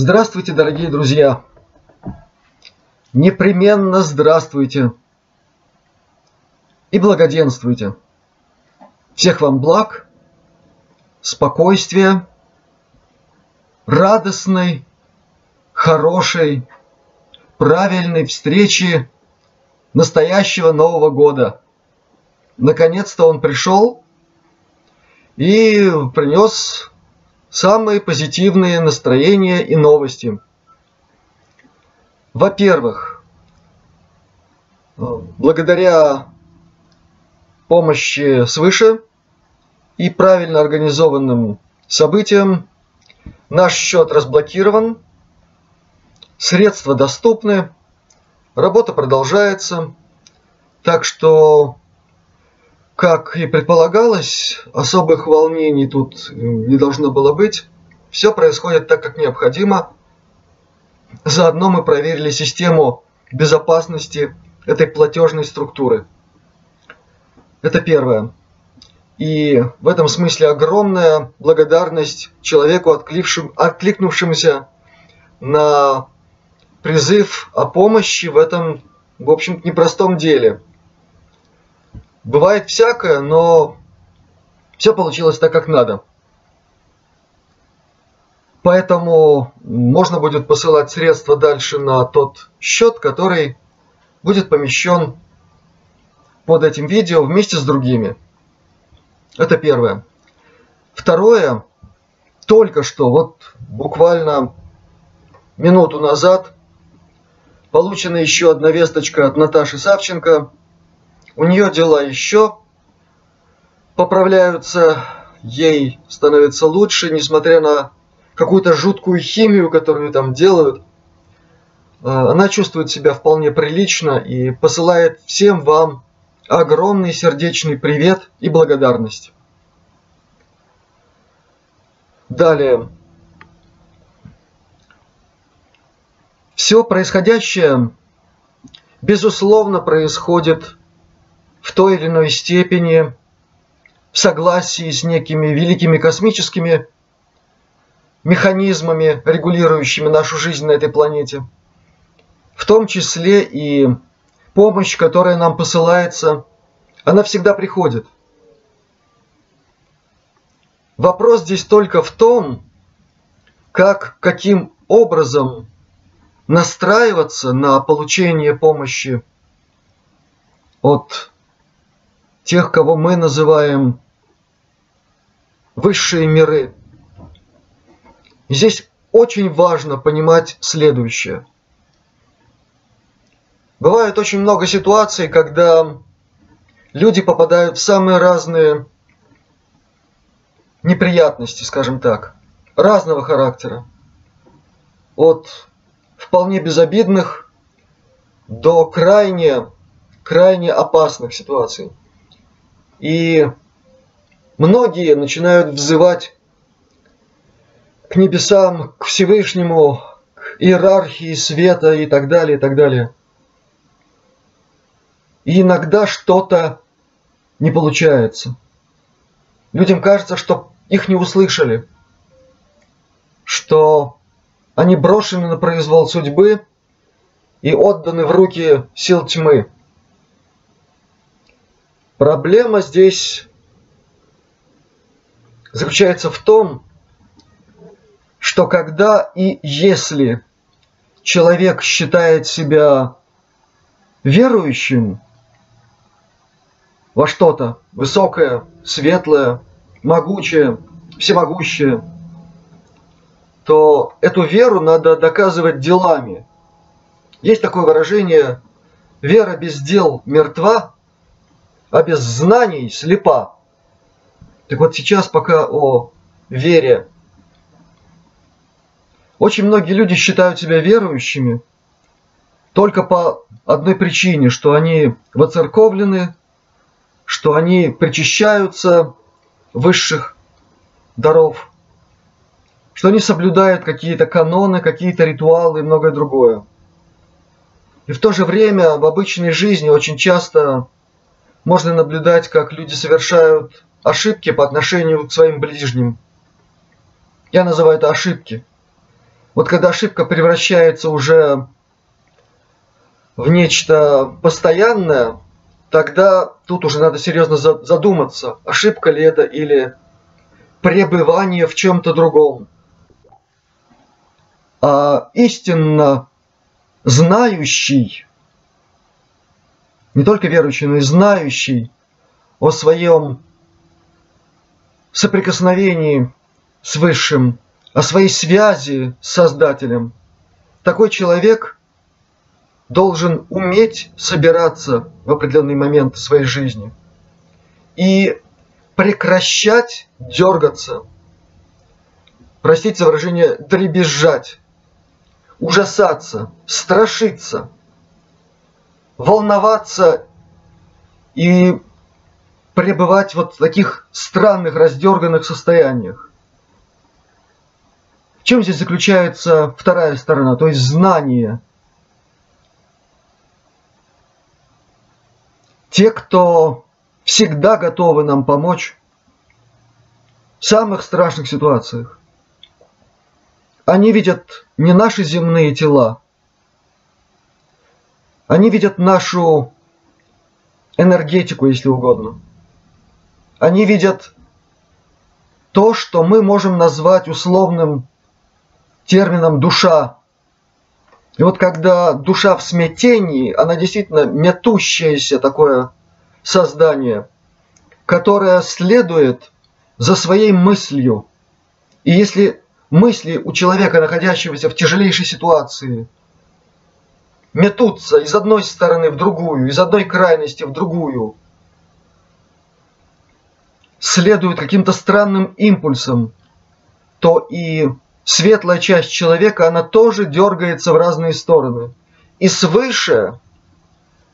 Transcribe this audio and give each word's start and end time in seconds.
Здравствуйте, 0.00 0.52
дорогие 0.52 0.90
друзья! 0.90 1.42
Непременно 3.12 4.02
здравствуйте! 4.02 4.92
И 6.92 7.00
благоденствуйте! 7.00 7.96
Всех 9.16 9.40
вам 9.40 9.58
благ, 9.58 10.06
спокойствия, 11.20 12.28
радостной, 13.86 14.86
хорошей, 15.72 16.64
правильной 17.56 18.24
встречи 18.24 19.10
настоящего 19.94 20.70
Нового 20.70 21.10
года. 21.10 21.60
Наконец-то 22.56 23.26
он 23.26 23.40
пришел 23.40 24.04
и 25.36 25.90
принес 26.14 26.92
самые 27.50 28.00
позитивные 28.00 28.80
настроения 28.80 29.66
и 29.66 29.76
новости. 29.76 30.38
Во-первых, 32.34 33.22
благодаря 34.96 36.26
помощи 37.68 38.44
свыше 38.46 39.00
и 39.96 40.10
правильно 40.10 40.60
организованным 40.60 41.58
событиям 41.86 42.68
наш 43.48 43.74
счет 43.74 44.12
разблокирован, 44.12 44.98
средства 46.36 46.94
доступны, 46.94 47.70
работа 48.54 48.92
продолжается, 48.92 49.94
так 50.82 51.04
что 51.04 51.76
как 52.98 53.36
и 53.36 53.46
предполагалось, 53.46 54.60
особых 54.74 55.28
волнений 55.28 55.86
тут 55.86 56.32
не 56.32 56.76
должно 56.76 57.12
было 57.12 57.32
быть. 57.32 57.68
Все 58.10 58.32
происходит 58.32 58.88
так, 58.88 59.00
как 59.04 59.16
необходимо. 59.16 59.92
Заодно 61.24 61.70
мы 61.70 61.84
проверили 61.84 62.30
систему 62.30 63.04
безопасности 63.30 64.34
этой 64.66 64.88
платежной 64.88 65.44
структуры. 65.44 66.06
Это 67.62 67.80
первое. 67.80 68.32
И 69.16 69.62
в 69.80 69.86
этом 69.86 70.08
смысле 70.08 70.48
огромная 70.48 71.30
благодарность 71.38 72.32
человеку, 72.42 72.90
откликнувшемуся 72.90 74.66
на 75.38 76.08
призыв 76.82 77.52
о 77.54 77.66
помощи 77.66 78.26
в 78.26 78.36
этом, 78.36 78.82
в 79.20 79.30
общем-то, 79.30 79.68
непростом 79.68 80.16
деле– 80.16 80.62
Бывает 82.28 82.68
всякое, 82.68 83.20
но 83.20 83.78
все 84.76 84.94
получилось 84.94 85.38
так, 85.38 85.50
как 85.50 85.66
надо. 85.66 86.02
Поэтому 88.60 89.54
можно 89.64 90.20
будет 90.20 90.46
посылать 90.46 90.90
средства 90.90 91.36
дальше 91.36 91.78
на 91.78 92.04
тот 92.04 92.50
счет, 92.60 92.98
который 92.98 93.56
будет 94.22 94.50
помещен 94.50 95.16
под 96.44 96.64
этим 96.64 96.84
видео 96.86 97.24
вместе 97.24 97.56
с 97.56 97.62
другими. 97.62 98.14
Это 99.38 99.56
первое. 99.56 100.04
Второе. 100.92 101.64
Только 102.44 102.82
что, 102.82 103.08
вот 103.08 103.54
буквально 103.58 104.52
минуту 105.56 105.98
назад, 105.98 106.52
получена 107.70 108.18
еще 108.18 108.50
одна 108.50 108.70
весточка 108.70 109.26
от 109.28 109.38
Наташи 109.38 109.78
Савченко– 109.78 110.50
у 111.38 111.44
нее 111.44 111.70
дела 111.70 112.02
еще 112.02 112.58
поправляются, 113.94 115.04
ей 115.44 116.00
становится 116.08 116.66
лучше, 116.66 117.14
несмотря 117.14 117.60
на 117.60 117.92
какую-то 118.34 118.72
жуткую 118.72 119.20
химию, 119.20 119.70
которую 119.70 120.10
там 120.10 120.34
делают. 120.34 120.82
А, 122.02 122.32
она 122.32 122.48
чувствует 122.48 122.90
себя 122.90 123.14
вполне 123.14 123.52
прилично 123.52 124.18
и 124.18 124.50
посылает 124.50 125.20
всем 125.26 125.60
вам 125.60 126.02
огромный 126.48 127.12
сердечный 127.12 127.78
привет 127.78 128.30
и 128.40 128.48
благодарность. 128.48 129.32
Далее. 132.28 132.88
Все 136.56 136.82
происходящее, 136.82 137.92
безусловно, 139.02 139.78
происходит 139.78 140.74
в 141.68 141.72
той 141.72 141.96
или 141.96 142.06
иной 142.06 142.30
степени 142.30 143.12
в 144.10 144.18
согласии 144.18 144.90
с 144.90 145.04
некими 145.04 145.48
великими 145.48 145.98
космическими 145.98 146.86
механизмами, 148.24 149.20
регулирующими 149.26 150.08
нашу 150.08 150.38
жизнь 150.38 150.64
на 150.64 150.70
этой 150.70 150.88
планете. 150.88 151.46
В 152.54 152.64
том 152.64 152.86
числе 152.86 153.42
и 153.42 153.86
помощь, 154.54 154.96
которая 154.96 155.36
нам 155.36 155.58
посылается, 155.58 156.46
она 157.04 157.22
всегда 157.22 157.52
приходит. 157.52 158.06
Вопрос 160.96 161.42
здесь 161.42 161.64
только 161.64 162.02
в 162.02 162.10
том, 162.12 162.62
как, 163.72 164.16
каким 164.20 164.72
образом 164.88 165.66
настраиваться 166.46 167.52
на 167.52 167.78
получение 167.80 168.56
помощи 168.56 169.22
от 170.80 171.30
тех, 172.48 172.72
кого 172.72 172.96
мы 172.96 173.16
называем 173.16 174.00
высшие 175.76 176.26
миры. 176.26 176.72
здесь 178.48 178.88
очень 179.12 179.52
важно 179.52 179.98
понимать 179.98 180.56
следующее. 180.60 181.46
Бывает 183.80 184.18
очень 184.18 184.40
много 184.40 184.66
ситуаций, 184.66 185.28
когда 185.28 185.98
люди 186.94 187.20
попадают 187.20 187.76
в 187.76 187.82
самые 187.82 188.16
разные 188.16 188.86
неприятности, 190.82 191.64
скажем 191.64 192.00
так, 192.00 192.34
разного 192.76 193.22
характера. 193.22 193.84
От 195.16 195.68
вполне 196.16 196.60
безобидных 196.60 197.52
до 198.46 198.86
крайне, 198.86 199.66
крайне 200.22 200.72
опасных 200.72 201.34
ситуаций. 201.34 201.92
И 202.98 203.48
многие 204.56 205.14
начинают 205.14 205.74
взывать 205.74 206.34
к 208.08 208.16
небесам, 208.16 208.94
к 208.98 209.04
Всевышнему, 209.04 210.02
к 210.34 210.56
иерархии 210.58 211.34
света 211.34 211.94
и 211.94 212.06
так 212.06 212.28
далее, 212.28 212.56
и 212.56 212.60
так 212.60 212.74
далее. 212.74 213.14
И 215.44 215.60
иногда 215.60 216.06
что-то 216.06 216.80
не 217.58 217.70
получается. 217.70 218.56
Людям 219.72 220.00
кажется, 220.00 220.36
что 220.36 220.72
их 220.88 221.08
не 221.08 221.14
услышали, 221.14 221.86
что 223.44 224.18
они 224.74 224.96
брошены 224.96 225.48
на 225.48 225.56
произвол 225.56 226.08
судьбы 226.08 226.64
и 227.62 227.74
отданы 227.74 228.24
в 228.24 228.30
руки 228.30 228.84
сил 228.94 229.26
тьмы. 229.26 229.68
Проблема 232.18 232.80
здесь 232.80 233.48
заключается 235.72 236.32
в 236.32 236.38
том, 236.40 236.82
что 238.40 238.66
когда 238.66 239.30
и 239.36 239.60
если 239.62 240.44
человек 241.22 241.80
считает 241.80 242.48
себя 242.48 243.14
верующим 244.24 245.20
во 247.14 247.28
что-то 247.28 247.78
высокое, 247.92 248.64
светлое, 248.84 249.60
могучее, 250.02 250.78
всемогущее, 251.20 252.02
то 253.62 254.14
эту 254.20 254.42
веру 254.42 254.80
надо 254.80 255.16
доказывать 255.16 255.78
делами. 255.78 256.44
Есть 257.42 257.62
такое 257.62 257.84
выражение 257.84 258.60
«вера 259.20 259.56
без 259.56 259.80
дел 259.80 260.22
мертва», 260.26 260.94
а 261.90 262.02
без 262.02 262.20
знаний 262.20 262.90
слепа. 262.90 263.56
Так 264.68 264.78
вот 264.78 264.94
сейчас 264.94 265.28
пока 265.28 265.66
о 265.66 266.10
вере. 266.48 267.08
Очень 269.38 269.66
многие 269.66 269.92
люди 269.92 270.14
считают 270.14 270.58
себя 270.58 270.80
верующими 270.80 271.62
только 272.72 273.02
по 273.02 273.44
одной 273.64 273.96
причине, 273.96 274.50
что 274.50 274.74
они 274.74 275.14
воцерковлены, 275.32 276.34
что 277.24 277.54
они 277.54 277.88
причащаются 277.88 279.14
высших 279.72 280.36
даров, 281.16 281.70
что 282.92 283.08
они 283.08 283.20
соблюдают 283.20 283.84
какие-то 283.84 284.26
каноны, 284.26 284.80
какие-то 284.80 285.24
ритуалы 285.24 285.80
и 285.80 285.82
многое 285.82 286.12
другое. 286.12 286.64
И 288.06 288.12
в 288.12 288.20
то 288.20 288.32
же 288.32 288.44
время 288.44 288.96
в 288.96 289.04
обычной 289.04 289.50
жизни 289.50 289.88
очень 289.88 290.16
часто 290.16 290.88
можно 291.68 291.92
наблюдать, 291.92 292.48
как 292.48 292.72
люди 292.72 292.94
совершают 292.94 293.84
ошибки 294.02 294.52
по 294.52 294.64
отношению 294.64 295.28
к 295.28 295.32
своим 295.32 295.60
ближним. 295.60 296.16
Я 297.52 297.62
называю 297.62 297.98
это 297.98 298.08
ошибки. 298.08 298.64
Вот 299.54 299.68
когда 299.68 299.90
ошибка 299.90 300.24
превращается 300.24 301.10
уже 301.10 301.66
в 303.36 303.50
нечто 303.50 304.34
постоянное, 304.40 305.40
тогда 305.90 306.54
тут 306.64 306.86
уже 306.86 307.00
надо 307.00 307.18
серьезно 307.18 307.58
задуматься, 307.58 308.56
ошибка 308.64 309.10
ли 309.10 309.22
это 309.22 309.42
или 309.42 309.94
пребывание 310.80 311.66
в 311.66 311.74
чем-то 311.74 312.14
другом. 312.14 312.66
А 314.80 315.28
истинно 315.34 316.28
знающий, 317.04 318.24
не 320.18 320.24
только 320.24 320.48
верующий, 320.48 320.88
но 320.88 320.96
и 320.96 321.00
знающий 321.00 321.92
о 322.58 322.72
своем 322.72 323.40
соприкосновении 325.12 326.34
с 326.82 326.96
Высшим, 326.96 327.60
о 327.92 328.02
своей 328.02 328.28
связи 328.28 329.14
с 329.20 329.30
Создателем, 329.30 330.12
такой 330.82 331.08
человек 331.10 331.78
должен 332.88 333.46
уметь 333.48 334.10
собираться 334.16 335.08
в 335.24 335.30
определенный 335.30 335.76
момент 335.76 336.18
своей 336.18 336.42
жизни 336.42 336.92
и 337.94 338.40
прекращать 338.96 340.08
дергаться, 340.18 341.02
простите 342.60 342.98
за 342.98 343.04
выражение, 343.04 343.54
дребезжать, 343.56 344.58
ужасаться, 345.60 346.50
страшиться, 346.66 347.70
волноваться 349.18 350.26
и 351.34 351.82
пребывать 352.74 353.34
вот 353.34 353.54
в 353.54 353.58
таких 353.58 354.06
странных, 354.12 354.76
раздерганных 354.76 355.44
состояниях. 355.44 356.30
В 358.40 358.44
чем 358.44 358.62
здесь 358.62 358.78
заключается 358.78 359.74
вторая 359.76 360.16
сторона, 360.16 360.56
то 360.56 360.68
есть 360.68 360.80
знание? 360.80 361.60
Те, 365.90 366.12
кто 366.12 366.86
всегда 367.24 367.76
готовы 367.76 368.22
нам 368.22 368.44
помочь 368.44 368.96
в 370.60 370.64
самых 370.64 371.02
страшных 371.02 371.48
ситуациях. 371.48 372.18
Они 373.84 374.12
видят 374.12 374.66
не 374.76 374.92
наши 374.92 375.24
земные 375.24 375.74
тела, 375.74 376.20
они 378.48 378.70
видят 378.70 378.98
нашу 378.98 379.72
энергетику, 380.96 381.66
если 381.66 381.88
угодно. 381.88 382.40
Они 383.58 383.84
видят 383.84 384.34
то, 385.72 385.94
что 385.94 386.24
мы 386.24 386.42
можем 386.42 386.78
назвать 386.78 387.28
условным 387.28 388.08
термином 389.04 389.60
душа. 389.60 390.16
И 391.36 391.42
вот 391.42 391.58
когда 391.58 392.14
душа 392.14 392.56
в 392.56 392.62
смятении, 392.62 393.52
она 393.52 393.76
действительно 393.76 394.24
метущееся 394.24 395.38
такое 395.38 395.90
создание, 396.42 397.28
которое 398.06 398.62
следует 398.62 399.52
за 399.98 400.16
своей 400.16 400.52
мыслью. 400.52 401.26
И 402.02 402.12
если 402.12 402.62
мысли 402.90 403.36
у 403.36 403.52
человека, 403.52 404.00
находящегося 404.00 404.70
в 404.70 404.74
тяжелейшей 404.74 405.26
ситуации, 405.26 406.08
метутся 407.52 408.18
из 408.18 408.34
одной 408.34 408.64
стороны 408.64 409.10
в 409.10 409.16
другую, 409.16 409.68
из 409.68 409.78
одной 409.78 410.04
крайности 410.04 410.64
в 410.64 410.72
другую, 410.72 411.36
следуют 413.98 414.58
каким-то 414.58 414.92
странным 414.92 415.54
импульсам, 415.56 416.32
то 417.18 417.46
и 417.50 417.88
светлая 418.24 418.78
часть 418.78 419.10
человека, 419.10 419.68
она 419.68 419.82
тоже 419.82 420.24
дергается 420.24 420.92
в 420.92 420.96
разные 420.96 421.32
стороны. 421.32 421.92
И 422.38 422.48
свыше 422.48 423.40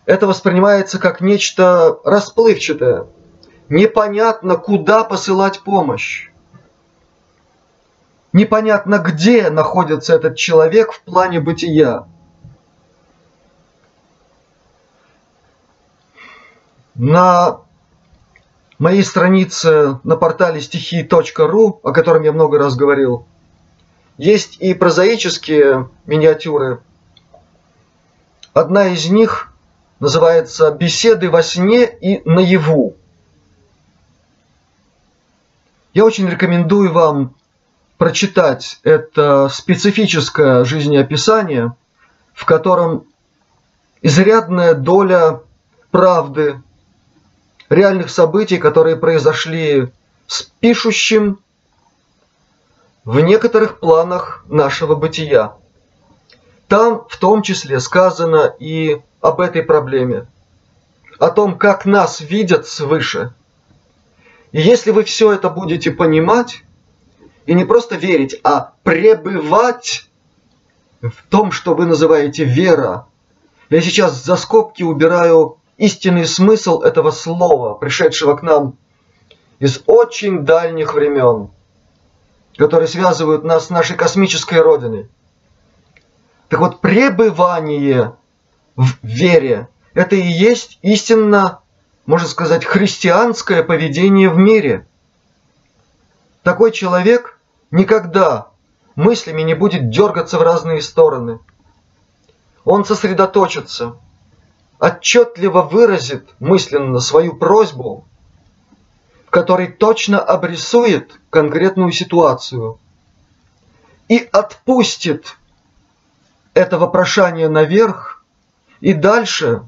это 0.04 0.26
воспринимается 0.26 0.98
как 0.98 1.20
нечто 1.20 1.98
расплывчатое. 2.04 3.06
Непонятно, 3.70 4.56
куда 4.56 5.04
посылать 5.04 5.60
помощь. 5.60 6.28
Непонятно, 8.34 8.98
где 8.98 9.48
находится 9.48 10.14
этот 10.14 10.36
человек 10.36 10.92
в 10.92 11.00
плане 11.02 11.40
бытия. 11.40 12.06
На 16.94 17.60
моей 18.78 19.02
странице 19.02 19.98
на 20.04 20.16
портале 20.16 20.60
стихи.ру, 20.60 21.80
о 21.82 21.92
котором 21.92 22.22
я 22.22 22.32
много 22.32 22.58
раз 22.58 22.76
говорил, 22.76 23.26
есть 24.16 24.58
и 24.60 24.74
прозаические 24.74 25.90
миниатюры. 26.06 26.80
Одна 28.52 28.86
из 28.86 29.08
них 29.08 29.52
называется 29.98 30.70
«Беседы 30.70 31.30
во 31.30 31.42
сне 31.42 31.84
и 31.84 32.22
наяву». 32.28 32.94
Я 35.92 36.04
очень 36.04 36.28
рекомендую 36.28 36.92
вам 36.92 37.34
прочитать 37.98 38.78
это 38.84 39.48
специфическое 39.48 40.64
жизнеописание, 40.64 41.74
в 42.32 42.44
котором 42.44 43.04
изрядная 44.02 44.74
доля 44.74 45.40
правды, 45.90 46.60
реальных 47.74 48.10
событий, 48.10 48.58
которые 48.58 48.96
произошли 48.96 49.88
с 50.26 50.42
пишущим 50.60 51.40
в 53.04 53.20
некоторых 53.20 53.80
планах 53.80 54.44
нашего 54.48 54.94
бытия. 54.94 55.56
Там 56.68 57.06
в 57.08 57.16
том 57.18 57.42
числе 57.42 57.78
сказано 57.80 58.54
и 58.58 59.00
об 59.20 59.40
этой 59.40 59.62
проблеме, 59.62 60.26
о 61.18 61.30
том, 61.30 61.58
как 61.58 61.84
нас 61.84 62.20
видят 62.20 62.66
свыше. 62.66 63.34
И 64.52 64.60
если 64.60 64.90
вы 64.90 65.04
все 65.04 65.32
это 65.32 65.50
будете 65.50 65.90
понимать, 65.90 66.62
и 67.46 67.52
не 67.52 67.64
просто 67.64 67.96
верить, 67.96 68.40
а 68.42 68.72
пребывать 68.82 70.08
в 71.02 71.28
том, 71.28 71.52
что 71.52 71.74
вы 71.74 71.84
называете 71.84 72.44
вера, 72.44 73.06
я 73.68 73.80
сейчас 73.82 74.24
за 74.24 74.36
скобки 74.36 74.82
убираю 74.82 75.58
истинный 75.84 76.26
смысл 76.26 76.80
этого 76.82 77.10
слова, 77.10 77.74
пришедшего 77.74 78.36
к 78.36 78.42
нам 78.42 78.76
из 79.58 79.82
очень 79.86 80.44
дальних 80.44 80.94
времен, 80.94 81.50
которые 82.56 82.88
связывают 82.88 83.44
нас 83.44 83.66
с 83.66 83.70
нашей 83.70 83.96
космической 83.96 84.60
Родиной. 84.60 85.08
Так 86.48 86.60
вот, 86.60 86.80
пребывание 86.80 88.14
в 88.76 88.88
вере. 89.02 89.68
Это 89.94 90.16
и 90.16 90.26
есть 90.26 90.78
истинно, 90.82 91.60
можно 92.06 92.28
сказать, 92.28 92.64
христианское 92.64 93.62
поведение 93.62 94.28
в 94.28 94.36
мире. 94.36 94.86
Такой 96.42 96.72
человек 96.72 97.38
никогда 97.70 98.48
мыслями 98.96 99.42
не 99.42 99.54
будет 99.54 99.90
дергаться 99.90 100.38
в 100.38 100.42
разные 100.42 100.82
стороны. 100.82 101.40
Он 102.64 102.84
сосредоточится, 102.84 103.96
отчетливо 104.78 105.62
выразит 105.62 106.28
мысленно 106.40 107.00
свою 107.00 107.36
просьбу, 107.36 108.04
в 109.26 109.30
которой 109.30 109.68
точно 109.68 110.20
обрисует 110.20 111.20
конкретную 111.30 111.92
ситуацию 111.92 112.78
и 114.08 114.18
отпустит 114.18 115.36
это 116.52 116.78
вопрошание 116.78 117.48
наверх 117.48 118.24
и 118.80 118.92
дальше 118.92 119.62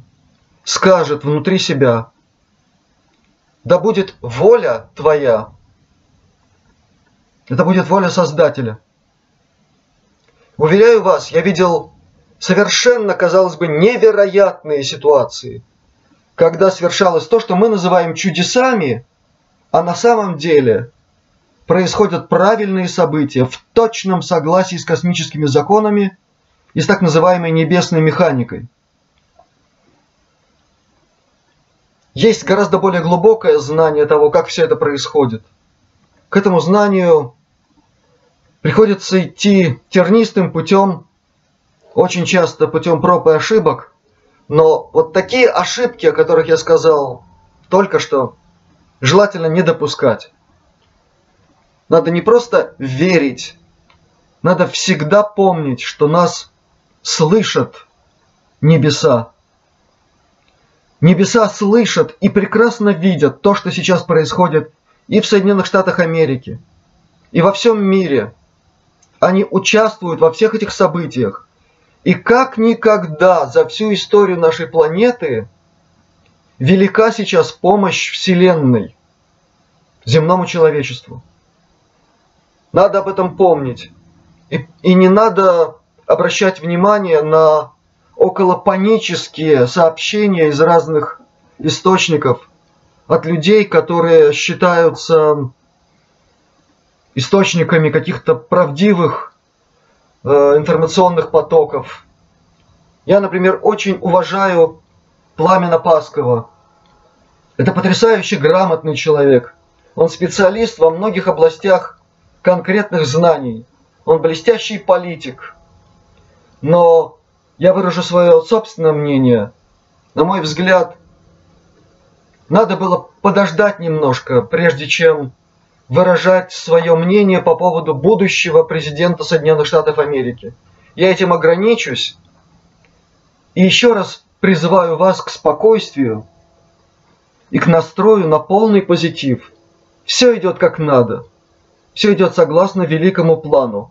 скажет 0.64 1.24
внутри 1.24 1.58
себя, 1.58 2.10
да 3.64 3.78
будет 3.78 4.14
воля 4.20 4.90
твоя. 4.94 5.48
Это 7.48 7.64
будет 7.64 7.88
воля 7.88 8.08
Создателя. 8.08 8.78
Уверяю 10.56 11.02
вас, 11.02 11.30
я 11.30 11.40
видел 11.40 11.95
совершенно, 12.38 13.14
казалось 13.14 13.56
бы, 13.56 13.66
невероятные 13.66 14.84
ситуации, 14.84 15.62
когда 16.34 16.70
совершалось 16.70 17.26
то, 17.26 17.40
что 17.40 17.56
мы 17.56 17.68
называем 17.68 18.14
чудесами, 18.14 19.04
а 19.70 19.82
на 19.82 19.94
самом 19.94 20.38
деле 20.38 20.90
происходят 21.66 22.28
правильные 22.28 22.88
события 22.88 23.44
в 23.44 23.64
точном 23.72 24.22
согласии 24.22 24.76
с 24.76 24.84
космическими 24.84 25.46
законами 25.46 26.16
и 26.74 26.80
с 26.80 26.86
так 26.86 27.02
называемой 27.02 27.50
небесной 27.50 28.00
механикой. 28.00 28.66
Есть 32.14 32.44
гораздо 32.44 32.78
более 32.78 33.02
глубокое 33.02 33.58
знание 33.58 34.06
того, 34.06 34.30
как 34.30 34.46
все 34.46 34.64
это 34.64 34.76
происходит. 34.76 35.42
К 36.30 36.38
этому 36.38 36.60
знанию 36.60 37.34
приходится 38.62 39.22
идти 39.22 39.78
тернистым 39.90 40.50
путем, 40.50 41.05
очень 41.96 42.26
часто 42.26 42.68
путем 42.68 43.00
проб 43.00 43.26
и 43.26 43.32
ошибок, 43.32 43.94
но 44.48 44.90
вот 44.92 45.14
такие 45.14 45.48
ошибки, 45.48 46.04
о 46.04 46.12
которых 46.12 46.46
я 46.46 46.58
сказал 46.58 47.24
только 47.70 47.98
что, 47.98 48.36
желательно 49.00 49.46
не 49.46 49.62
допускать. 49.62 50.30
Надо 51.88 52.10
не 52.10 52.20
просто 52.20 52.74
верить, 52.78 53.56
надо 54.42 54.66
всегда 54.66 55.22
помнить, 55.22 55.80
что 55.80 56.06
нас 56.06 56.52
слышат 57.00 57.86
небеса. 58.60 59.30
Небеса 61.00 61.48
слышат 61.48 62.14
и 62.20 62.28
прекрасно 62.28 62.90
видят 62.90 63.40
то, 63.40 63.54
что 63.54 63.70
сейчас 63.70 64.02
происходит 64.02 64.70
и 65.08 65.22
в 65.22 65.26
Соединенных 65.26 65.64
Штатах 65.64 65.98
Америки, 66.00 66.60
и 67.32 67.40
во 67.40 67.52
всем 67.52 67.82
мире. 67.82 68.34
Они 69.18 69.46
участвуют 69.50 70.20
во 70.20 70.30
всех 70.30 70.54
этих 70.54 70.72
событиях. 70.72 71.45
И 72.06 72.14
как 72.14 72.56
никогда 72.56 73.46
за 73.46 73.66
всю 73.66 73.92
историю 73.92 74.38
нашей 74.38 74.68
планеты 74.68 75.48
велика 76.60 77.10
сейчас 77.10 77.50
помощь 77.50 78.12
Вселенной 78.12 78.94
земному 80.04 80.46
человечеству. 80.46 81.24
Надо 82.72 83.00
об 83.00 83.08
этом 83.08 83.36
помнить. 83.36 83.90
И, 84.50 84.68
и 84.82 84.94
не 84.94 85.08
надо 85.08 85.78
обращать 86.06 86.60
внимание 86.60 87.22
на 87.22 87.72
околопанические 88.14 89.66
сообщения 89.66 90.50
из 90.50 90.60
разных 90.60 91.20
источников 91.58 92.48
от 93.08 93.26
людей, 93.26 93.64
которые 93.64 94.32
считаются 94.32 95.50
источниками 97.16 97.90
каких-то 97.90 98.36
правдивых 98.36 99.35
информационных 100.26 101.30
потоков. 101.30 102.04
Я, 103.04 103.20
например, 103.20 103.60
очень 103.62 103.98
уважаю 104.00 104.82
Пламена 105.36 105.78
Паскова. 105.78 106.50
Это 107.56 107.72
потрясающе 107.72 108.36
грамотный 108.36 108.96
человек. 108.96 109.54
Он 109.94 110.08
специалист 110.08 110.78
во 110.78 110.90
многих 110.90 111.28
областях 111.28 112.00
конкретных 112.42 113.06
знаний. 113.06 113.64
Он 114.04 114.20
блестящий 114.20 114.78
политик. 114.78 115.54
Но 116.60 117.18
я 117.58 117.72
выражу 117.72 118.02
свое 118.02 118.42
собственное 118.42 118.92
мнение. 118.92 119.52
На 120.14 120.24
мой 120.24 120.40
взгляд, 120.40 120.96
надо 122.48 122.76
было 122.76 123.08
подождать 123.22 123.78
немножко, 123.78 124.42
прежде 124.42 124.86
чем 124.86 125.32
выражать 125.88 126.52
свое 126.52 126.96
мнение 126.96 127.40
по 127.40 127.54
поводу 127.54 127.94
будущего 127.94 128.62
президента 128.62 129.24
Соединенных 129.24 129.66
Штатов 129.66 129.98
Америки. 129.98 130.54
Я 130.94 131.10
этим 131.10 131.32
ограничусь. 131.32 132.16
И 133.54 133.62
еще 133.62 133.92
раз 133.92 134.24
призываю 134.40 134.96
вас 134.96 135.22
к 135.22 135.30
спокойствию 135.30 136.26
и 137.50 137.58
к 137.58 137.66
настрою 137.66 138.28
на 138.28 138.38
полный 138.38 138.82
позитив. 138.82 139.52
Все 140.04 140.36
идет 140.36 140.58
как 140.58 140.78
надо. 140.78 141.24
Все 141.94 142.12
идет 142.12 142.34
согласно 142.34 142.82
великому 142.82 143.36
плану. 143.38 143.90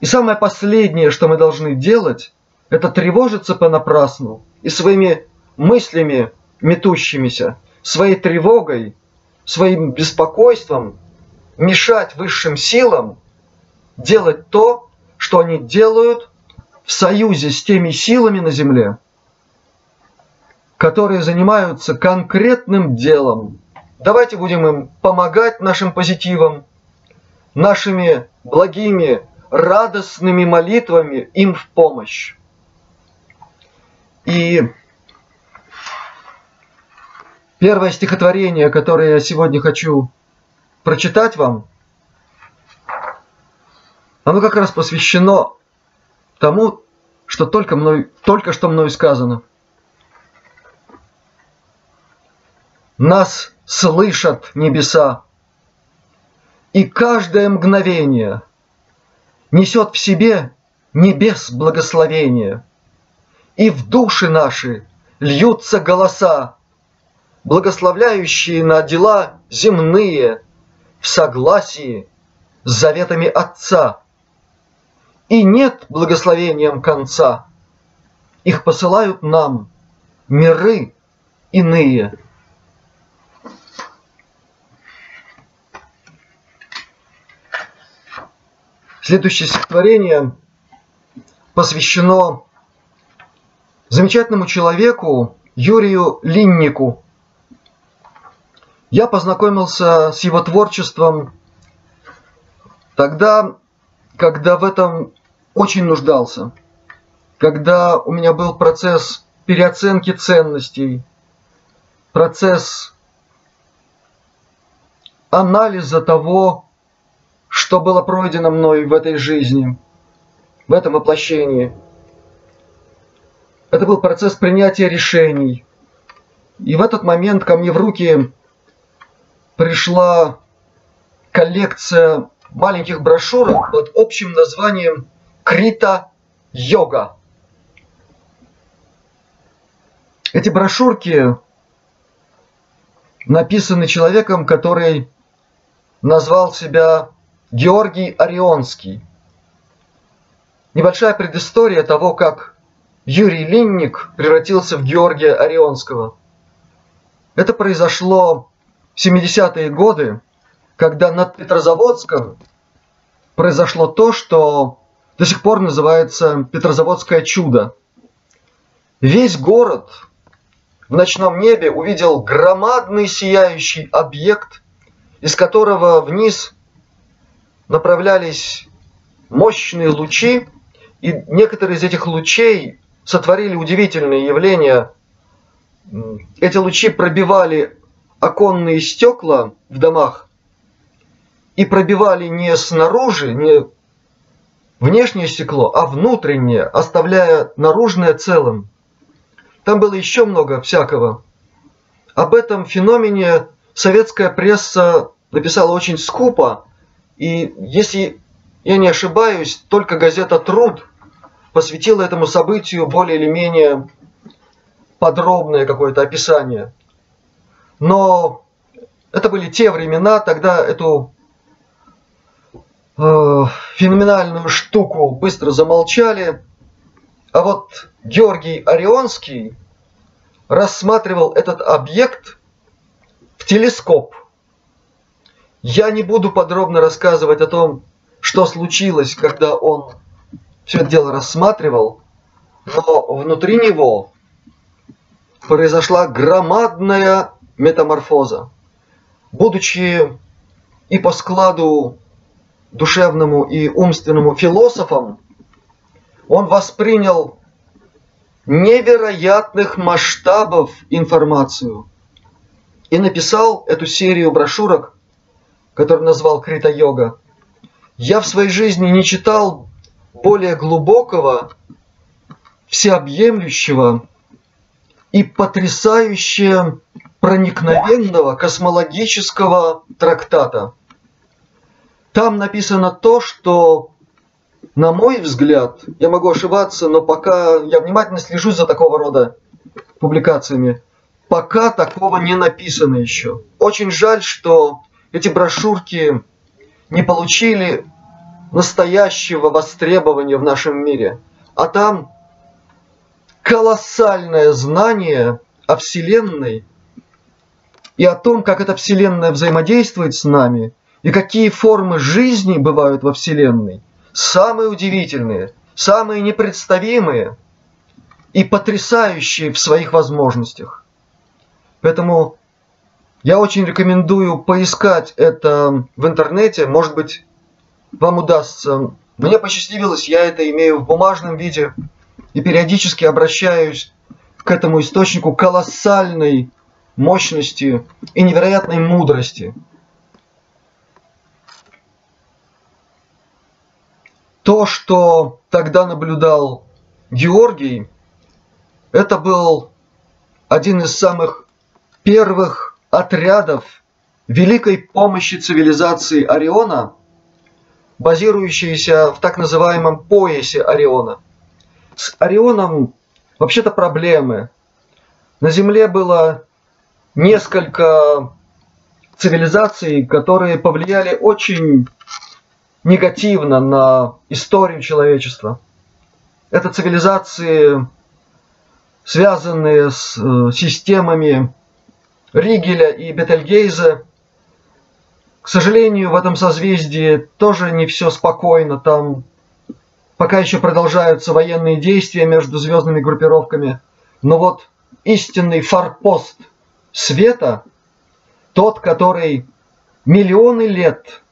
И 0.00 0.06
самое 0.06 0.38
последнее, 0.38 1.10
что 1.10 1.28
мы 1.28 1.36
должны 1.36 1.74
делать, 1.74 2.32
это 2.70 2.88
тревожиться 2.88 3.54
понапрасну 3.54 4.42
и 4.62 4.70
своими 4.70 5.26
мыслями 5.56 6.30
метущимися, 6.60 7.58
своей 7.82 8.14
тревогой, 8.14 8.94
своим 9.44 9.92
беспокойством 9.92 10.98
мешать 11.56 12.16
высшим 12.16 12.56
силам 12.56 13.18
делать 13.96 14.48
то, 14.48 14.88
что 15.16 15.40
они 15.40 15.58
делают 15.58 16.30
в 16.84 16.92
союзе 16.92 17.50
с 17.50 17.62
теми 17.62 17.90
силами 17.90 18.40
на 18.40 18.50
Земле, 18.50 18.98
которые 20.76 21.22
занимаются 21.22 21.94
конкретным 21.94 22.96
делом. 22.96 23.58
Давайте 23.98 24.36
будем 24.36 24.66
им 24.66 24.88
помогать 25.02 25.60
нашим 25.60 25.92
позитивам, 25.92 26.64
нашими 27.54 28.26
благими 28.44 29.22
радостными 29.50 30.44
молитвами 30.44 31.28
им 31.34 31.54
в 31.54 31.68
помощь. 31.68 32.36
И 34.24 34.72
первое 37.60 37.92
стихотворение, 37.92 38.68
которое 38.70 39.12
я 39.12 39.20
сегодня 39.20 39.60
хочу 39.60 40.10
прочитать 40.82 41.36
вам, 41.36 41.68
оно 44.24 44.40
как 44.40 44.56
раз 44.56 44.72
посвящено 44.72 45.52
тому, 46.38 46.82
что 47.26 47.46
только, 47.46 47.76
мной, 47.76 48.10
только 48.24 48.52
что 48.52 48.68
мною 48.68 48.90
сказано. 48.90 49.42
Нас 52.98 53.52
слышат 53.64 54.50
небеса, 54.56 55.22
и 56.72 56.82
каждое 56.82 57.48
мгновение– 57.48 58.42
несет 59.50 59.94
в 59.94 59.98
себе 59.98 60.54
небес 60.92 61.50
благословения. 61.50 62.64
И 63.56 63.70
в 63.70 63.88
души 63.88 64.28
наши 64.28 64.86
льются 65.18 65.80
голоса, 65.80 66.56
благословляющие 67.44 68.64
на 68.64 68.82
дела 68.82 69.40
земные 69.50 70.42
в 71.00 71.06
согласии 71.08 72.08
с 72.64 72.72
заветами 72.72 73.26
Отца. 73.26 74.00
И 75.28 75.42
нет 75.44 75.86
благословением 75.88 76.82
конца, 76.82 77.46
их 78.44 78.64
посылают 78.64 79.22
нам 79.22 79.70
миры 80.28 80.94
иные– 81.52 82.14
Следующее 89.10 89.48
стихотворение 89.48 90.36
посвящено 91.54 92.42
замечательному 93.88 94.46
человеку 94.46 95.36
Юрию 95.56 96.20
Линнику. 96.22 97.02
Я 98.90 99.06
познакомился 99.06 100.10
с 100.10 100.24
его 100.24 100.42
творчеством 100.42 101.32
тогда, 102.96 103.54
когда 104.16 104.56
в 104.56 104.64
этом 104.64 105.12
очень 105.54 105.84
нуждался, 105.84 106.50
когда 107.38 107.98
у 107.98 108.12
меня 108.12 108.32
был 108.32 108.54
процесс 108.54 109.24
переоценки 109.46 110.10
ценностей, 110.10 111.02
процесс 112.12 112.92
анализа 115.30 116.02
того, 116.02 116.64
что 117.46 117.80
было 117.80 118.02
пройдено 118.02 118.50
мной 118.50 118.86
в 118.86 118.92
этой 118.92 119.16
жизни, 119.16 119.78
в 120.66 120.72
этом 120.72 120.94
воплощении. 120.94 121.72
Это 123.70 123.86
был 123.86 124.00
процесс 124.00 124.34
принятия 124.34 124.88
решений. 124.88 125.64
И 126.58 126.74
в 126.74 126.82
этот 126.82 127.04
момент 127.04 127.44
ко 127.44 127.56
мне 127.56 127.70
в 127.70 127.76
руки 127.76 128.32
пришла 129.60 130.38
коллекция 131.32 132.30
маленьких 132.48 133.02
брошюрок 133.02 133.70
под 133.70 133.92
общим 133.94 134.32
названием 134.32 135.06
Крита-йога. 135.44 137.16
Эти 140.32 140.48
брошюрки 140.48 141.36
написаны 143.26 143.86
человеком, 143.86 144.46
который 144.46 145.10
назвал 146.00 146.54
себя 146.54 147.10
Георгий 147.52 148.14
Орионский. 148.16 149.02
Небольшая 150.72 151.12
предыстория 151.12 151.82
того, 151.82 152.14
как 152.14 152.54
Юрий 153.04 153.44
Линник 153.44 154.10
превратился 154.16 154.78
в 154.78 154.84
Георгия 154.84 155.34
Орионского. 155.34 156.16
Это 157.34 157.52
произошло 157.52 158.49
70-е 158.96 159.70
годы, 159.70 160.20
когда 160.76 161.12
над 161.12 161.36
Петрозаводском 161.36 162.38
произошло 163.34 163.86
то, 163.86 164.12
что 164.12 164.80
до 165.18 165.24
сих 165.24 165.42
пор 165.42 165.60
называется 165.60 166.48
Петрозаводское 166.50 167.22
чудо. 167.22 167.74
Весь 169.00 169.38
город 169.38 169.90
в 170.88 170.96
ночном 170.96 171.38
небе 171.38 171.70
увидел 171.70 172.20
громадный 172.20 173.06
сияющий 173.06 173.88
объект, 173.92 174.62
из 175.20 175.36
которого 175.36 176.00
вниз 176.00 176.54
направлялись 177.68 178.68
мощные 179.28 179.88
лучи, 179.88 180.48
и 181.00 181.22
некоторые 181.28 181.78
из 181.78 181.84
этих 181.84 182.06
лучей 182.06 182.80
сотворили 183.04 183.54
удивительные 183.54 184.26
явления. 184.26 184.92
Эти 186.40 186.56
лучи 186.56 186.88
пробивали 186.88 187.78
оконные 188.20 188.80
стекла 188.80 189.52
в 189.68 189.78
домах 189.78 190.28
и 191.56 191.64
пробивали 191.64 192.28
не 192.28 192.56
снаружи, 192.56 193.34
не 193.34 193.66
внешнее 194.78 195.28
стекло, 195.28 195.72
а 195.74 195.86
внутреннее, 195.86 196.62
оставляя 196.62 197.52
наружное 197.56 198.14
целым. 198.14 198.68
Там 199.64 199.80
было 199.80 199.94
еще 199.94 200.24
много 200.24 200.60
всякого. 200.60 201.22
Об 202.14 202.34
этом 202.34 202.64
феномене 202.64 203.46
советская 203.74 204.30
пресса 204.30 205.10
написала 205.30 205.72
очень 205.72 205.98
скупо, 205.98 206.64
и 207.16 207.54
если 207.58 208.20
я 208.64 208.76
не 208.76 208.88
ошибаюсь, 208.88 209.62
только 209.68 209.96
газета 209.96 210.38
«Труд» 210.38 210.86
посвятила 211.52 212.02
этому 212.02 212.26
событию 212.26 212.86
более 212.86 213.18
или 213.18 213.28
менее 213.28 213.88
подробное 214.98 215.66
какое-то 215.66 216.02
описание. 216.02 216.72
Но 217.80 218.44
это 219.10 219.28
были 219.30 219.50
те 219.50 219.70
времена, 219.70 220.20
тогда 220.20 220.64
эту 220.64 221.14
э, 222.98 223.44
феноменальную 223.74 224.48
штуку 224.48 225.10
быстро 225.10 225.50
замолчали. 225.50 226.44
А 227.32 227.40
вот 227.40 227.88
Георгий 228.04 228.62
Орионский 228.62 229.56
рассматривал 230.48 231.32
этот 231.32 231.62
объект 231.62 232.38
в 233.38 233.46
телескоп. 233.46 234.14
Я 235.62 235.90
не 235.90 236.02
буду 236.02 236.30
подробно 236.30 236.80
рассказывать 236.80 237.40
о 237.40 237.46
том, 237.46 237.82
что 238.20 238.44
случилось, 238.44 239.14
когда 239.14 239.54
он 239.54 239.92
все 240.64 240.78
это 240.78 240.86
дело 240.86 241.12
рассматривал, 241.12 242.02
но 242.66 243.14
внутри 243.14 243.56
него 243.56 244.12
произошла 245.48 246.06
громадная 246.06 247.32
метаморфоза. 247.60 248.50
Будучи 249.32 250.18
и 250.88 250.98
по 250.98 251.12
складу 251.12 251.98
душевному 252.72 253.44
и 253.44 253.68
умственному 253.68 254.34
философом, 254.34 255.18
он 256.26 256.46
воспринял 256.46 257.38
невероятных 258.46 259.76
масштабов 259.76 260.72
информацию 260.88 261.88
и 262.88 262.98
написал 262.98 263.64
эту 263.68 263.86
серию 263.86 264.32
брошюрок, 264.32 264.96
которую 265.74 266.06
назвал 266.06 266.40
Крита-йога. 266.40 267.18
Я 267.96 268.20
в 268.20 268.26
своей 268.26 268.48
жизни 268.48 268.88
не 268.88 269.04
читал 269.04 269.68
более 270.14 270.56
глубокого, 270.56 271.52
всеобъемлющего 272.66 274.06
и 275.12 275.22
потрясающе 275.24 276.78
проникновенного 277.20 278.34
космологического 278.34 279.84
трактата. 279.98 280.72
Там 282.12 282.38
написано 282.38 282.90
то, 282.90 283.20
что, 283.20 283.90
на 284.74 284.92
мой 284.92 285.20
взгляд, 285.20 285.80
я 285.98 286.08
могу 286.08 286.30
ошибаться, 286.30 286.88
но 286.88 287.02
пока 287.02 287.56
я 287.56 287.80
внимательно 287.80 288.18
слежу 288.18 288.50
за 288.50 288.66
такого 288.66 288.98
рода 288.98 289.36
публикациями, 290.00 290.82
пока 291.28 291.70
такого 291.70 292.16
не 292.16 292.34
написано 292.34 292.96
еще. 292.96 293.42
Очень 293.58 293.90
жаль, 293.90 294.22
что 294.22 294.80
эти 295.12 295.28
брошюрки 295.28 296.22
не 296.88 297.02
получили 297.02 297.84
настоящего 298.50 299.50
востребования 299.50 300.36
в 300.36 300.42
нашем 300.42 300.82
мире. 300.84 301.20
А 301.54 301.66
там 301.66 302.10
колоссальное 303.42 304.52
знание 304.52 305.38
о 305.66 305.76
Вселенной 305.76 306.64
и 308.00 308.04
о 308.06 308.14
том, 308.14 308.42
как 308.42 308.62
эта 308.62 308.74
Вселенная 308.76 309.30
взаимодействует 309.30 310.14
с 310.14 310.24
нами, 310.24 310.72
и 311.02 311.10
какие 311.10 311.50
формы 311.50 311.98
жизни 311.98 312.56
бывают 312.56 313.02
во 313.02 313.12
Вселенной, 313.12 313.82
самые 314.14 314.70
удивительные, 314.70 315.52
самые 315.74 316.22
непредставимые 316.22 317.36
и 318.32 318.42
потрясающие 318.42 319.52
в 319.52 319.58
своих 319.58 319.92
возможностях. 319.92 320.82
Поэтому 321.82 322.38
я 323.22 323.38
очень 323.38 323.66
рекомендую 323.66 324.38
поискать 324.38 325.12
это 325.18 325.84
в 325.94 326.06
интернете, 326.06 326.66
может 326.66 326.94
быть, 326.94 327.26
вам 327.92 328.16
удастся. 328.16 328.92
Мне 329.18 329.38
посчастливилось, 329.38 330.08
я 330.08 330.24
это 330.24 330.50
имею 330.50 330.78
в 330.78 330.86
бумажном 330.86 331.36
виде 331.36 331.74
и 332.32 332.40
периодически 332.40 333.04
обращаюсь 333.04 333.92
к 334.38 334.50
этому 334.50 334.80
источнику 334.80 335.34
колоссальной 335.34 336.48
мощности 337.00 337.86
и 338.14 338.22
невероятной 338.22 338.78
мудрости. 338.78 339.54
То, 344.42 344.66
что 344.66 345.40
тогда 345.50 345.86
наблюдал 345.86 346.64
Георгий, 347.10 347.88
это 348.92 349.18
был 349.18 349.70
один 350.48 350.82
из 350.82 350.96
самых 350.96 351.46
первых 352.02 352.78
отрядов 352.90 353.64
великой 354.28 354.78
помощи 354.78 355.36
цивилизации 355.36 356.24
Ориона– 356.24 356.94
базирующиеся 358.00 359.12
в 359.12 359.20
так 359.20 359.36
называемом 359.36 360.02
поясе 360.02 360.62
Ориона. 360.62 361.20
С 361.94 362.16
Орионом 362.18 362.94
вообще-то 363.38 363.70
проблемы. 363.70 364.48
На 365.40 365.50
Земле 365.50 365.86
было 365.86 366.44
несколько 367.14 368.32
цивилизаций, 369.16 370.06
которые 370.06 370.58
повлияли 370.58 371.14
очень 371.14 371.88
негативно 372.84 373.60
на 373.60 374.14
историю 374.28 374.80
человечества. 374.80 375.60
Это 376.50 376.70
цивилизации, 376.70 377.86
связанные 379.04 379.90
с 379.90 380.16
э, 380.16 380.52
системами 380.52 381.52
Ригеля 382.32 382.90
и 382.90 383.12
Бетельгейза, 383.12 384.04
к 385.42 385.48
сожалению, 385.48 386.10
в 386.10 386.14
этом 386.14 386.36
созвездии 386.36 387.28
тоже 387.38 387.72
не 387.72 387.86
все 387.86 388.10
спокойно. 388.10 388.78
Там 388.78 389.24
пока 390.16 390.38
еще 390.38 390.58
продолжаются 390.58 391.32
военные 391.32 391.76
действия 391.76 392.26
между 392.26 392.58
звездными 392.58 393.00
группировками. 393.00 393.80
Но 394.22 394.38
вот 394.38 394.68
истинный 395.04 395.62
форпост 395.62 396.36
света, 396.92 397.64
тот, 398.52 398.80
который 398.80 399.46
миллионы 400.04 400.66
лет 400.66 401.22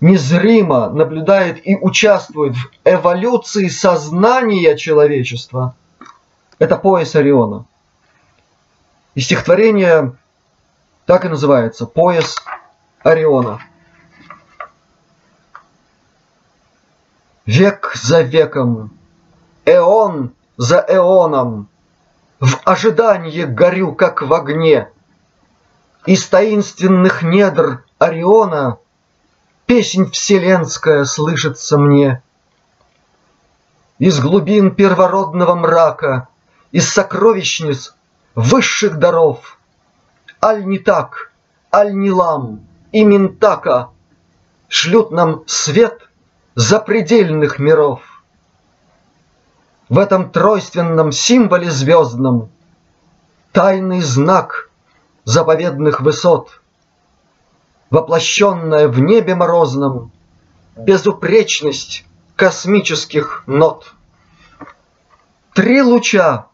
незримо 0.00 0.88
наблюдает 0.90 1.66
и 1.66 1.76
участвует 1.76 2.56
в 2.56 2.70
эволюции 2.84 3.68
сознания 3.68 4.76
человечества, 4.76 5.74
это 6.58 6.76
пояс 6.76 7.14
Ориона. 7.14 7.66
И 9.14 9.20
стихотворение 9.20 10.14
так 11.10 11.24
и 11.24 11.28
называется 11.28 11.86
«Пояс 11.86 12.36
Ориона. 13.02 13.60
Век 17.46 17.92
за 17.94 18.20
веком, 18.20 18.92
эон 19.64 20.32
за 20.56 20.84
эоном, 20.86 21.68
В 22.40 22.60
ожидании 22.64 23.44
горю, 23.44 23.94
как 23.94 24.22
в 24.22 24.32
огне. 24.32 24.88
Из 26.06 26.26
таинственных 26.26 27.22
недр 27.22 27.84
Ориона 27.98 28.78
Песнь 29.66 30.10
вселенская 30.10 31.04
слышится 31.04 31.78
мне. 31.78 32.22
Из 33.98 34.18
глубин 34.18 34.74
первородного 34.74 35.54
мрака, 35.54 36.28
Из 36.72 36.88
сокровищниц 36.88 37.94
высших 38.34 38.98
даров, 38.98 39.58
Аль 40.42 40.64
не 40.64 40.78
так, 40.78 41.32
аль 41.72 41.94
не 41.94 42.10
лам— 42.10 42.60
и 42.92 43.04
Минтака 43.04 43.90
шлют 44.68 45.10
нам 45.10 45.44
свет 45.46 46.08
запредельных 46.54 47.58
миров. 47.58 48.02
В 49.90 49.98
этом 49.98 50.30
тройственном 50.30 51.10
символе 51.10 51.68
звездном 51.68 52.48
тайный 53.50 54.00
знак 54.00 54.70
заповедных 55.24 56.00
высот, 56.00 56.60
воплощенная 57.90 58.86
в 58.86 59.00
небе 59.00 59.34
морозном 59.34 60.12
безупречность 60.76 62.04
космических 62.36 63.42
нот. 63.48 63.92
Три 65.54 65.82
луча 65.82 66.46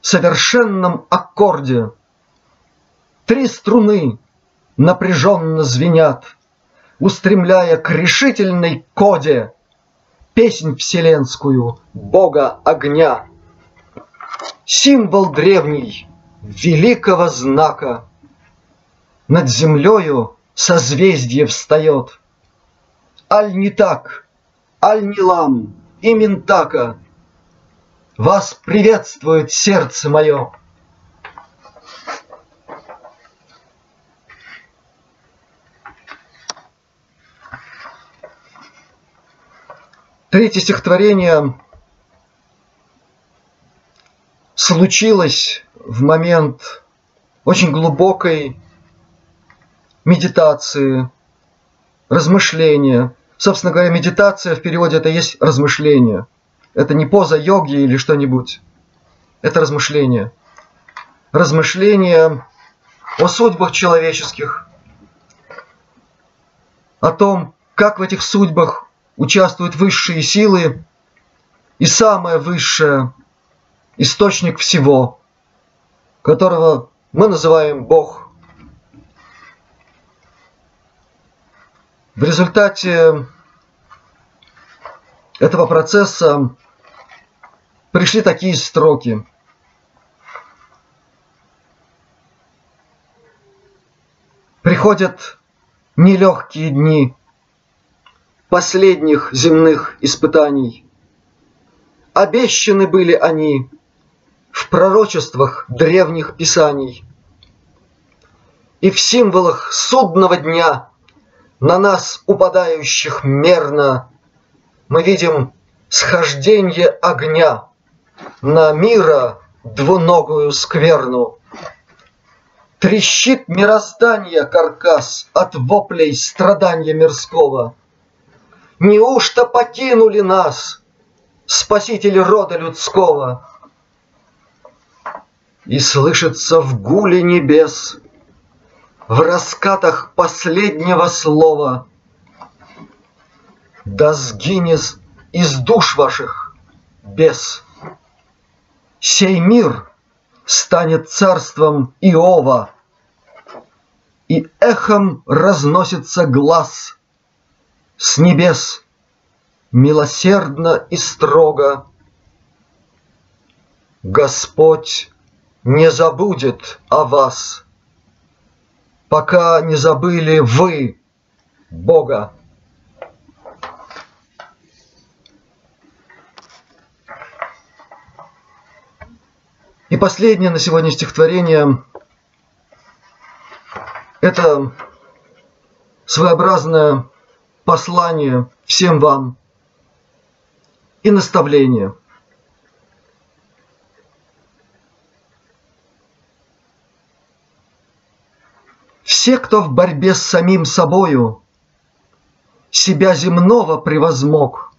в 0.00 0.06
совершенном 0.06 1.04
аккорде, 1.10 1.90
три 3.26 3.46
струны 3.46 4.18
напряженно 4.78 5.64
звенят, 5.64 6.24
устремляя 6.98 7.76
к 7.76 7.90
решительной 7.90 8.86
коде 8.94 9.52
песнь 10.40 10.74
вселенскую 10.74 11.80
Бога 11.92 12.60
огня. 12.64 13.26
Символ 14.64 15.26
древний 15.26 16.08
великого 16.40 17.28
знака 17.28 18.06
над 19.28 19.50
землею 19.50 20.36
созвездие 20.54 21.44
встает. 21.44 22.20
Аль 23.30 23.54
не 23.54 23.68
так, 23.68 24.26
аль 24.82 25.06
не 25.06 25.20
лам 25.20 25.74
и 26.00 26.14
ментака, 26.14 26.96
Вас 28.16 28.54
приветствует 28.54 29.52
сердце 29.52 30.08
мое. 30.08 30.52
Третье 40.30 40.60
стихотворение 40.60 41.58
случилось 44.54 45.64
в 45.74 46.04
момент 46.04 46.84
очень 47.44 47.72
глубокой 47.72 48.56
медитации, 50.04 51.10
размышления. 52.08 53.12
Собственно 53.38 53.72
говоря, 53.72 53.90
медитация 53.90 54.54
в 54.54 54.62
переводе 54.62 54.98
это 54.98 55.08
есть 55.08 55.36
размышление. 55.40 56.28
Это 56.74 56.94
не 56.94 57.06
поза 57.06 57.36
йоги 57.36 57.74
или 57.74 57.96
что-нибудь. 57.96 58.60
Это 59.42 59.58
размышление. 59.58 60.30
Размышление 61.32 62.46
о 63.18 63.26
судьбах 63.26 63.72
человеческих, 63.72 64.68
о 67.00 67.10
том, 67.10 67.52
как 67.74 67.98
в 67.98 68.02
этих 68.02 68.22
судьбах 68.22 68.89
участвуют 69.16 69.76
высшие 69.76 70.22
силы 70.22 70.84
и 71.78 71.86
самое 71.86 72.38
высшее– 72.38 73.12
источник 74.00 74.58
всего, 74.58 75.20
которого 76.22 76.88
мы 77.12 77.28
называем 77.28 77.84
Бог. 77.84 78.30
В 82.14 82.24
результате 82.24 83.26
этого 85.38 85.66
процесса 85.66 86.48
пришли 87.92 88.22
такие 88.22 88.56
строки. 88.56 89.26
Приходят 94.62 95.38
нелегкие 95.96 96.70
дни 96.70 97.14
последних 98.50 99.30
земных 99.32 99.96
испытаний. 100.00 100.84
Обещаны 102.12 102.86
были 102.86 103.12
они 103.12 103.70
в 104.50 104.68
пророчествах 104.68 105.64
древних 105.68 106.36
писаний. 106.36 107.04
И 108.80 108.90
в 108.90 108.98
символах 109.00 109.72
судного 109.72 110.36
дня 110.36 110.88
на 111.60 111.78
нас, 111.78 112.22
упадающих 112.26 113.22
мерно, 113.24 114.10
мы 114.88 115.02
видим 115.02 115.52
схождение 115.88 116.88
огня 116.88 117.68
на 118.42 118.72
мира 118.72 119.38
двуногую 119.62 120.50
скверну. 120.52 121.38
Трещит 122.78 123.46
мироздание 123.46 124.44
каркас 124.44 125.28
от 125.34 125.54
воплей 125.54 126.14
страдания 126.16 126.94
мирского. 126.94 127.74
Неужто 128.80 129.44
покинули 129.44 130.20
нас, 130.20 130.80
спасители 131.44 132.18
рода 132.18 132.56
людского? 132.56 133.46
И 135.66 135.78
слышится 135.78 136.62
в 136.62 136.80
гуле 136.80 137.22
небес 137.22 137.98
в 139.06 139.20
раскатах 139.20 140.14
последнего 140.14 141.08
слова. 141.08 141.88
Да 143.84 144.14
сгинет 144.14 144.96
из 145.32 145.58
душ 145.58 145.98
ваших 145.98 146.56
бес. 147.02 147.62
Сей 148.98 149.40
мир 149.40 149.90
станет 150.46 151.10
царством 151.10 151.92
Иова, 152.00 152.70
И 154.28 154.48
эхом 154.58 155.22
разносится 155.26 156.24
глаз 156.24 156.96
с 158.00 158.16
небес 158.16 158.82
милосердно 159.72 160.86
и 160.88 160.96
строго. 160.96 161.86
Господь 164.02 165.12
не 165.64 165.90
забудет 165.90 166.80
о 166.88 167.04
вас 167.04 167.64
пока 169.10 169.60
не 169.60 169.74
забыли 169.74 170.38
вы 170.38 170.98
Бога. 171.68 172.32
И 179.90 179.96
последнее 179.98 180.50
на 180.50 180.58
сегодня 180.58 180.90
стихотворение– 180.90 181.84
это 184.22 184.72
своеобразное 186.06 187.10
послание 187.64 188.48
всем 188.64 188.98
вам 188.98 189.36
и 191.02 191.10
наставление– 191.10 191.94
Все, 199.10 199.38
кто 199.38 199.60
в 199.60 199.72
борьбе 199.72 200.14
с 200.14 200.22
самим 200.22 200.64
собою 200.64 201.42
Себя 202.70 203.16
земного 203.16 203.76
превозмог, 203.76 204.72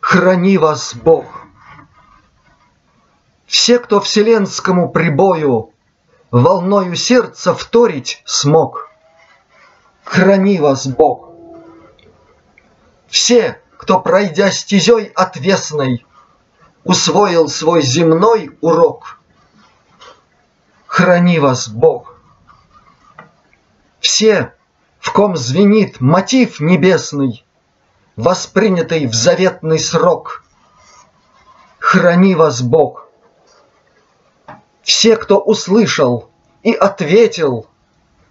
Храни 0.00 0.58
вас 0.58 0.94
Бог. 0.94 1.24
Все, 3.46 3.78
кто 3.78 4.00
вселенскому 4.00 4.90
прибою 4.90 5.70
Волною 6.32 6.96
сердца 6.96 7.54
вторить 7.54 8.22
смог, 8.26 8.90
Храни 10.02 10.58
вас 10.58 10.88
Бог. 10.88 11.27
Все, 13.08 13.60
кто, 13.76 14.00
пройдя 14.00 14.50
стезей 14.50 15.06
отвесной, 15.14 16.04
Усвоил 16.84 17.48
свой 17.48 17.82
земной 17.82 18.56
урок, 18.60 19.18
Храни 20.86 21.38
вас 21.38 21.68
Бог 21.68 22.18
все, 24.00 24.54
в 25.00 25.12
ком 25.12 25.36
звенит 25.36 26.00
мотив 26.00 26.60
небесный, 26.60 27.44
Воспринятый 28.16 29.06
в 29.06 29.14
заветный 29.14 29.78
срок. 29.78 30.42
Храни 31.78 32.34
вас 32.34 32.62
Бог. 32.62 33.08
Все, 34.82 35.16
кто 35.16 35.38
услышал 35.38 36.28
и 36.64 36.72
ответил 36.72 37.68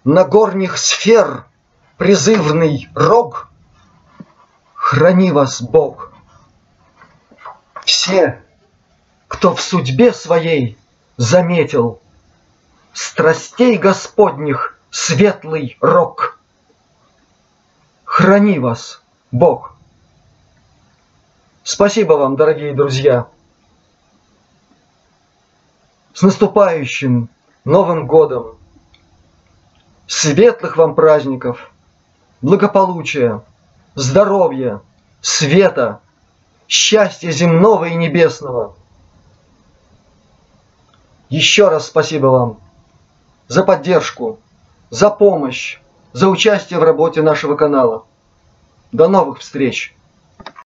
На 0.04 0.24
горних 0.24 0.76
сфер 0.76 1.46
призывный 1.96 2.88
рог, 2.94 3.47
Храни 4.88 5.32
вас 5.32 5.60
Бог. 5.60 6.14
Все, 7.84 8.42
кто 9.28 9.54
в 9.54 9.60
судьбе 9.60 10.14
своей 10.14 10.78
заметил 11.18 12.00
Страстей 12.94 13.76
Господних 13.76 14.78
светлый 14.90 15.76
рок. 15.82 16.40
Храни 18.04 18.58
вас, 18.58 19.02
Бог. 19.30 19.76
Спасибо 21.64 22.14
вам, 22.14 22.36
дорогие 22.36 22.72
друзья. 22.72 23.28
С 26.14 26.22
наступающим 26.22 27.28
Новым 27.66 28.06
годом! 28.06 28.56
Светлых 30.06 30.78
вам 30.78 30.94
праздников, 30.94 31.70
благополучия, 32.40 33.42
здоровья, 33.94 34.80
света, 35.20 36.00
счастья 36.68 37.30
земного 37.30 37.86
и 37.86 37.94
небесного. 37.94 38.74
Еще 41.28 41.68
раз 41.68 41.86
спасибо 41.86 42.26
вам 42.26 42.60
за 43.48 43.64
поддержку, 43.64 44.38
за 44.90 45.10
помощь, 45.10 45.78
за 46.12 46.28
участие 46.28 46.78
в 46.78 46.82
работе 46.82 47.22
нашего 47.22 47.56
канала. 47.56 48.04
До 48.92 49.08
новых 49.08 49.40
встреч! 49.40 49.94